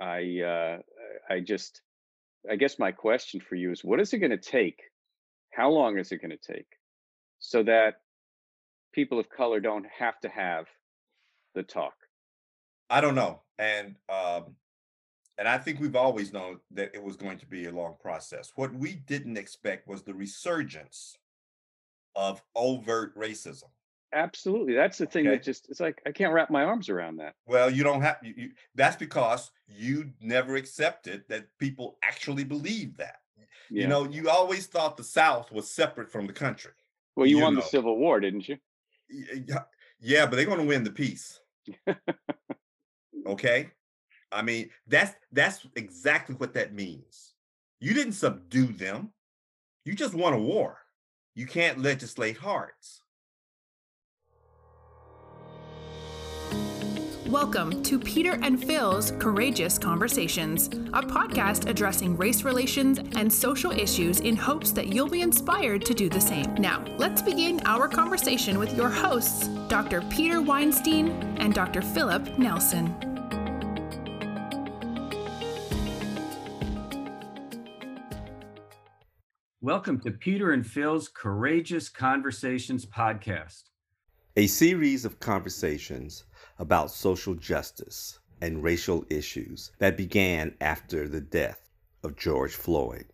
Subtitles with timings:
[0.00, 0.78] I uh,
[1.28, 1.80] I just
[2.50, 4.80] I guess my question for you is what is it going to take?
[5.52, 6.66] How long is it going to take
[7.38, 8.00] so that
[8.92, 10.66] people of color don't have to have
[11.54, 11.94] the talk?
[12.90, 13.42] I don't know.
[13.58, 14.56] And um
[15.38, 18.52] and I think we've always known that it was going to be a long process.
[18.56, 21.16] What we didn't expect was the resurgence
[22.14, 23.68] of overt racism.
[24.12, 24.74] Absolutely.
[24.74, 25.36] That's the thing Okay.
[25.36, 27.34] that just it's like I can't wrap my arms around that.
[27.46, 32.96] Well, you don't have you, you, that's because you never accepted that people actually believe
[32.98, 33.16] that.
[33.68, 33.82] Yeah.
[33.82, 36.72] You know, you always thought the South was separate from the country.
[37.16, 37.62] well, you, you won the.
[37.62, 38.58] Civil War, didn't you?
[39.10, 39.62] Yeah,
[40.00, 41.40] yeah, but they're going to win the peace.
[43.26, 43.70] okay?
[44.32, 47.34] I mean, that's that's exactly what that means.
[47.80, 49.12] You didn't subdue them.
[49.84, 50.78] You just won a war.
[51.34, 53.02] You can't legislate hearts.
[57.28, 64.20] Welcome to Peter and Phil's Courageous Conversations, a podcast addressing race relations and social issues
[64.20, 66.54] in hopes that you'll be inspired to do the same.
[66.54, 70.02] Now, let's begin our conversation with your hosts, Dr.
[70.02, 71.82] Peter Weinstein and Dr.
[71.82, 72.94] Philip Nelson.
[79.60, 83.64] Welcome to Peter and Phil's Courageous Conversations podcast.
[84.36, 86.24] a series of conversations
[86.58, 91.70] about social justice and racial issues that began after the death
[92.02, 93.06] of George Floyd.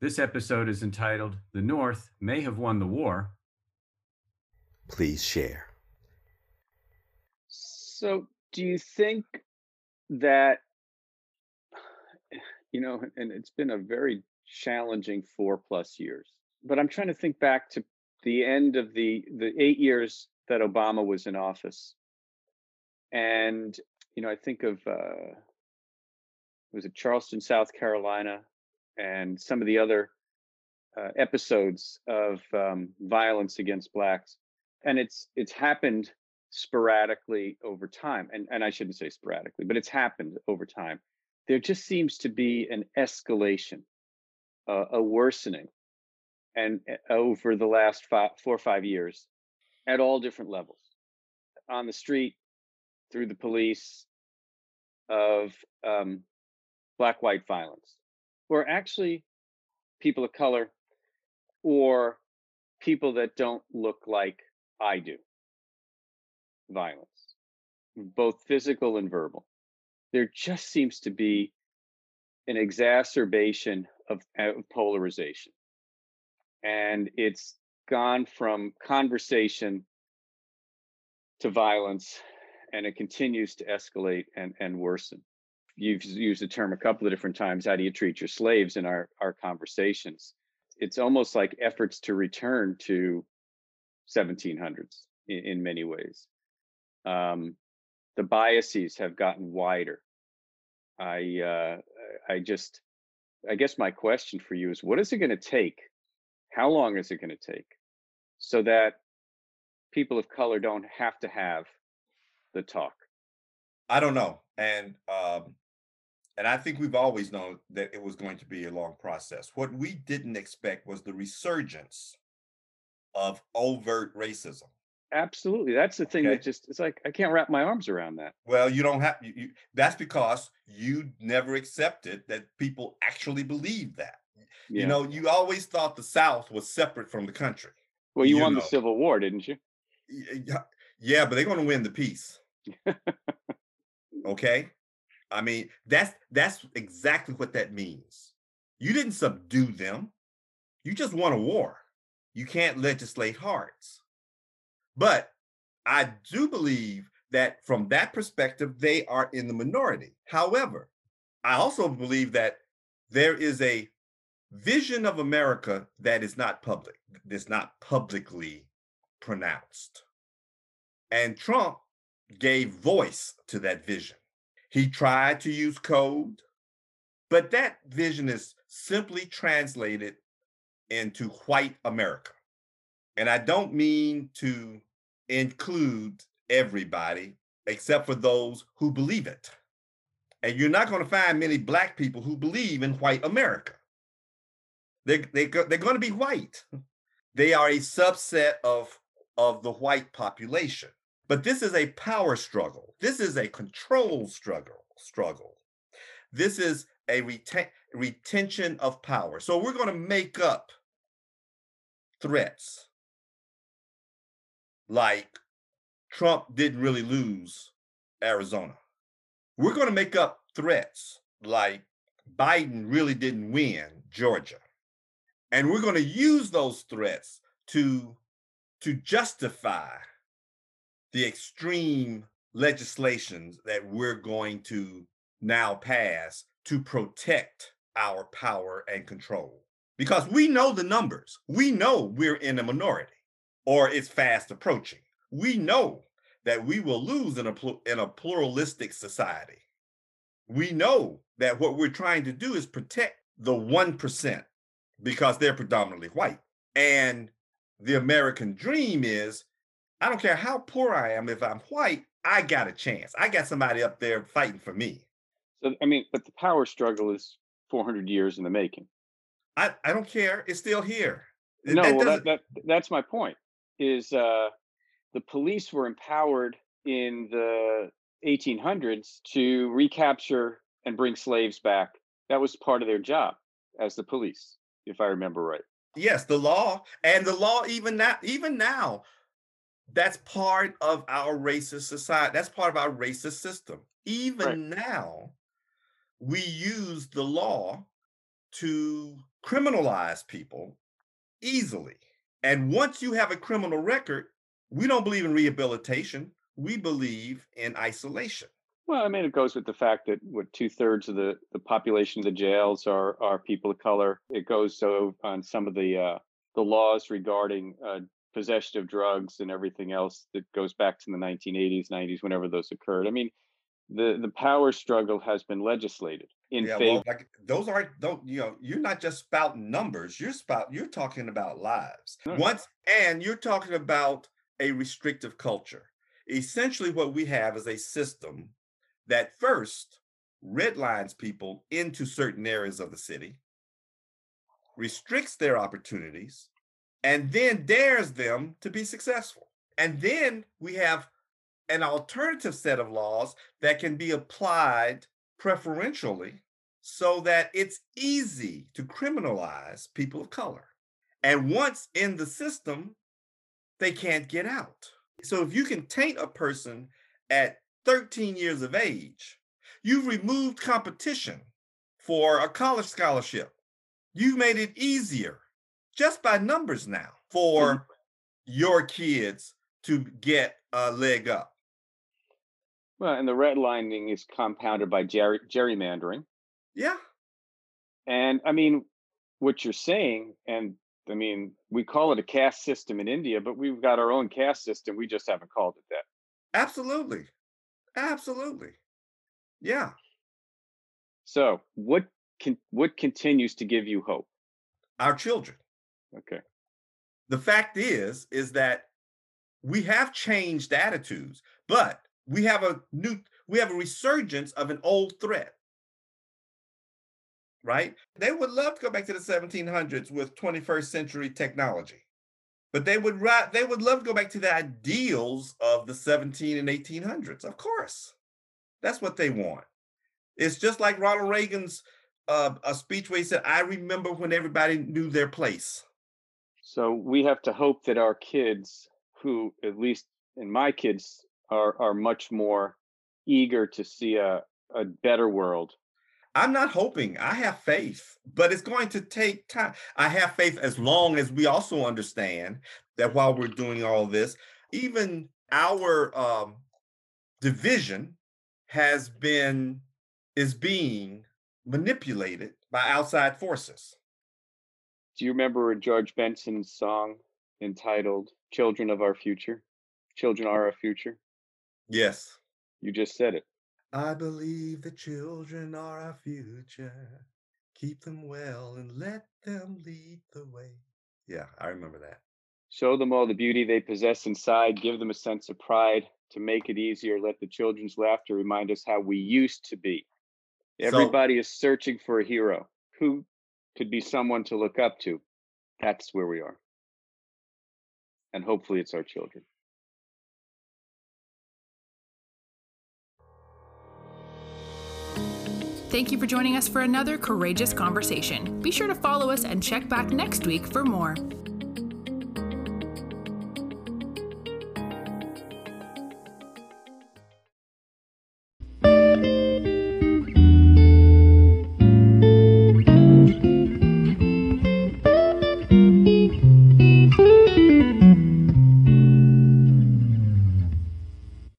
[0.00, 3.30] This episode is entitled The North May Have Won the War.
[4.88, 5.66] Please share.
[7.48, 9.24] So, do you think
[10.10, 10.58] that
[12.74, 16.32] you know, and it's been a very challenging four plus years.
[16.64, 17.84] But I'm trying to think back to
[18.24, 21.94] the end of the the eight years that Obama was in office,
[23.14, 23.74] and
[24.16, 25.34] you know, I think of uh,
[26.72, 28.40] was it Charleston, South Carolina,
[28.98, 30.10] and some of the other
[30.96, 34.36] uh, episodes of um, violence against blacks,
[34.84, 36.10] and it's it's happened
[36.50, 41.00] sporadically over time, and and I shouldn't say sporadically, but it's happened over time.
[41.46, 43.82] There just seems to be an escalation
[44.68, 45.68] uh, a worsening
[46.56, 49.26] and uh, over the last five, four or five years
[49.86, 50.78] at all different levels
[51.68, 52.34] on the street
[53.14, 54.04] through the police
[55.08, 55.54] of
[55.86, 56.20] um,
[56.98, 57.94] black white violence
[58.48, 59.22] or actually
[60.00, 60.68] people of color
[61.62, 62.18] or
[62.80, 64.40] people that don't look like
[64.80, 65.16] i do
[66.68, 67.06] violence
[67.96, 69.46] both physical and verbal
[70.14, 71.52] there just seems to be
[72.46, 75.52] an exacerbation of, of polarization.
[76.62, 77.56] And it's
[77.88, 79.84] gone from conversation
[81.40, 82.20] to violence,
[82.74, 85.20] and it continues to escalate and, and worsen.
[85.76, 87.66] You've used the term a couple of different times.
[87.66, 90.34] How do you treat your slaves in our, our conversations?
[90.78, 93.24] It's almost like efforts to return to
[94.16, 96.26] 1700s in, in many ways.
[97.06, 97.54] Um,
[98.16, 100.00] the biases have gotten wider.
[100.98, 101.76] I uh,
[102.28, 102.80] I just
[103.48, 105.80] I guess my question for you is what is it going to take?
[106.50, 107.66] How long is it going to take
[108.38, 108.94] so that
[109.92, 111.66] people of color don't have to have
[112.54, 112.94] the talk?
[113.88, 114.40] I don't know.
[114.56, 115.54] And um
[116.36, 119.52] and I think we've always known that it was going to be a long process.
[119.54, 122.16] What we didn't expect was the resurgence
[123.14, 124.64] of overt racism.
[125.12, 125.74] Absolutely.
[125.74, 126.34] That's the thing Okay.
[126.36, 128.32] that just it's like I can't wrap my arms around that.
[128.46, 133.94] Well, you don't have you, you that's because you never accepted that people actually believe
[133.96, 134.16] that.
[134.68, 134.80] Yeah.
[134.80, 137.70] You know, you always thought the South was separate from the country.
[138.16, 138.60] well, you, you won know.
[138.60, 139.56] the Civil War, didn't you?
[140.08, 140.62] Yeah,
[140.98, 142.40] yeah, but they're going to win the peace.
[144.26, 144.70] Okay?
[145.30, 148.32] I mean, that's that's exactly what that means.
[148.78, 150.10] You didn't subdue them.
[150.84, 151.78] You just won a war.
[152.34, 154.00] You can't legislate hearts.
[154.96, 155.30] But
[155.86, 160.14] I do believe that from that perspective, they are in the minority.
[160.26, 160.88] However,
[161.42, 162.58] I also believe that
[163.10, 163.88] there is a
[164.52, 168.66] vision of America that is not public, that's not publicly
[169.20, 170.04] pronounced.
[171.10, 171.78] And Trump
[172.38, 174.16] gave voice to that vision.
[174.70, 176.42] He tried to use code,
[177.30, 180.16] but that vision is simply translated
[180.90, 182.32] into white America.
[183.16, 184.80] And I don't mean to
[185.28, 187.34] include everybody
[187.66, 189.50] except for those who believe it.
[190.42, 193.72] And you're not going to find many black people who believe in white America.
[195.06, 196.64] They, they, they're going to be white.
[197.34, 198.98] They are a subset of,
[199.36, 200.90] of the white population.
[201.28, 202.94] But this is a power struggle.
[203.00, 204.84] This is a control struggle.
[204.96, 205.56] Struggle.
[206.32, 209.40] This is a reten- retention of power.
[209.40, 210.70] So we're going to make up
[212.20, 212.88] threats
[214.88, 215.28] like
[216.10, 217.72] Trump didn't really lose
[218.22, 218.74] Arizona.
[219.56, 221.82] We're going to make up threats like
[222.36, 224.56] Biden really didn't win Georgia.
[225.52, 228.16] And we're going to use those threats to,
[228.80, 229.90] to justify
[231.14, 232.24] the extreme
[232.54, 235.06] legislations that we're going to
[235.40, 239.62] now pass to protect our power and control.
[239.96, 241.38] Because we know the numbers.
[241.46, 243.12] We know we're in a minority
[243.64, 244.98] or it's fast approaching.
[245.30, 246.02] We know
[246.44, 247.54] that we will lose in a,
[247.86, 249.62] in a pluralistic society.
[250.48, 254.44] We know that what we're trying to do is protect the 1%
[255.00, 256.40] because they're predominantly white.
[256.74, 257.30] And
[257.78, 259.44] the American dream is
[260.00, 263.14] I don't care how poor I am, if I'm white, I got a chance.
[263.18, 265.02] I got somebody up there fighting for me.
[265.62, 267.38] So, I mean, but the power struggle is
[267.70, 268.86] 400 years in the making.
[269.56, 270.44] I, I don't care.
[270.46, 271.24] It's still here.
[271.64, 273.36] No, that well, that, that, that's my point.
[273.78, 274.48] Is uh,
[275.14, 277.90] the police were empowered in the
[278.26, 281.94] 1800s to recapture and bring slaves back.
[282.28, 283.34] That was part of their job
[283.80, 284.56] as the police,
[284.86, 285.62] if I remember right.
[285.96, 289.04] Yes, the law and the law even now even now
[289.92, 292.32] that's part of our racist society.
[292.32, 293.80] That's part of our racist system.
[294.04, 294.78] Even right.
[294.78, 295.30] now,
[296.20, 297.84] we use the law
[298.52, 300.76] to criminalize people
[301.42, 301.96] easily.
[302.42, 304.26] And once you have a criminal record,
[304.70, 306.30] we don't believe in rehabilitation.
[306.56, 308.48] We believe in isolation.
[308.86, 311.58] Well, I mean, it goes with the fact that what two thirds of the, the
[311.58, 314.20] population of the jails are are people of color.
[314.28, 316.18] It goes so on some of the uh,
[316.54, 318.00] the laws regarding uh,
[318.34, 322.70] possession of drugs and everything else that goes back to the 1980s, 90s, whenever those
[322.72, 323.06] occurred.
[323.06, 323.30] I mean,
[323.90, 326.94] the the power struggle has been legislated in yeah, favor.
[326.94, 330.18] Well, like those aren't don't you know you're not just spouting numbers.
[330.18, 332.18] You're spout you're talking about lives.
[332.24, 332.38] Hmm.
[332.38, 332.66] Once
[333.02, 334.28] and you're talking about
[334.60, 335.90] a restrictive culture.
[336.28, 338.50] Essentially, what we have is a system
[339.06, 340.00] that first
[340.44, 343.36] redlines people into certain areas of the city,
[344.76, 346.48] restricts their opportunities,
[347.04, 349.48] and then dares them to be successful.
[349.76, 351.06] And then we have
[351.68, 355.06] an alternative set of laws that can be applied
[355.38, 356.42] preferentially
[356.80, 360.64] so that it's easy to criminalize people of color.
[361.22, 362.96] And once in the system,
[363.80, 364.90] they can't get out.
[365.22, 366.88] So if you can taint a person
[367.28, 369.38] at 13 years of age,
[369.82, 371.40] you've removed competition
[371.98, 373.52] for a college scholarship.
[374.14, 375.40] You've made it easier
[375.96, 377.86] just by numbers now for
[378.46, 379.54] your kids
[379.84, 381.52] to get a leg up.
[382.98, 386.24] Well, and the redlining is compounded by ger- gerrymandering.
[386.74, 386.96] Yeah.
[388.06, 388.84] And I mean,
[389.38, 390.74] what you're saying, and
[391.10, 394.28] I mean, we call it a caste system in India, but we've got our own
[394.28, 394.96] caste system.
[394.96, 396.58] We just haven't called it that.
[396.58, 397.26] Absolutely.
[397.96, 398.70] Absolutely.
[399.60, 399.90] Yeah.
[401.24, 402.04] So, what
[402.40, 404.26] can what continues to give you hope?
[405.00, 405.56] Our children.
[406.18, 406.40] Okay.
[407.28, 408.84] The fact is is that
[409.62, 414.78] we have changed attitudes, but we have a new we have a resurgence of an
[414.82, 415.54] old threat.
[417.62, 417.94] Right?
[418.18, 422.04] They would love to go back to the 1700s with 21st century technology
[422.74, 423.20] but they would
[423.52, 427.56] they would love to go back to the ideals of the 17 and 1800s of
[427.56, 428.14] course.
[428.82, 429.64] That's what they want.
[430.36, 431.84] It's just like ronald reagan's
[432.26, 435.84] uh, a speech where he said i remember when everybody knew their place
[436.74, 438.88] so we have to hope that our kids
[439.22, 442.76] who at least in my kids are are much more
[443.26, 444.42] eager to see a,
[444.74, 445.72] a better world
[446.36, 447.16] I'm not hoping.
[447.18, 449.74] I have faith, but it's going to take time.
[449.96, 452.58] I have faith as long as we also understand
[452.96, 454.36] that while we're doing all this,
[454.72, 456.56] even our um,
[457.40, 458.16] division
[458.66, 459.80] has been
[460.34, 461.22] is being
[461.64, 463.96] manipulated by outside forces.
[465.16, 467.16] Do you remember George Benson's song
[467.60, 469.62] entitled "Children of Our Future"?
[470.16, 471.18] Children are our future.
[471.88, 472.36] Yes.
[472.80, 473.44] You just said it.
[473.92, 477.26] I believe the children are our future.
[477.76, 480.70] Keep them well and let them lead the way.
[481.28, 482.20] Yeah, I remember that.
[482.70, 484.82] Show them all the beauty they possess inside.
[484.82, 486.04] Give them a sense of pride.
[486.32, 490.06] To make it easier, let the children's laughter remind us how we used to be.
[490.80, 492.66] Everybody so, is searching for a hero
[492.98, 493.24] who
[493.76, 495.20] could be someone to look up to.
[495.80, 496.56] That's where we are.
[498.32, 499.44] And hopefully, it's our children.
[505.94, 508.60] Thank you for joining us for another courageous conversation.
[508.60, 511.14] Be sure to follow us and check back next week for more.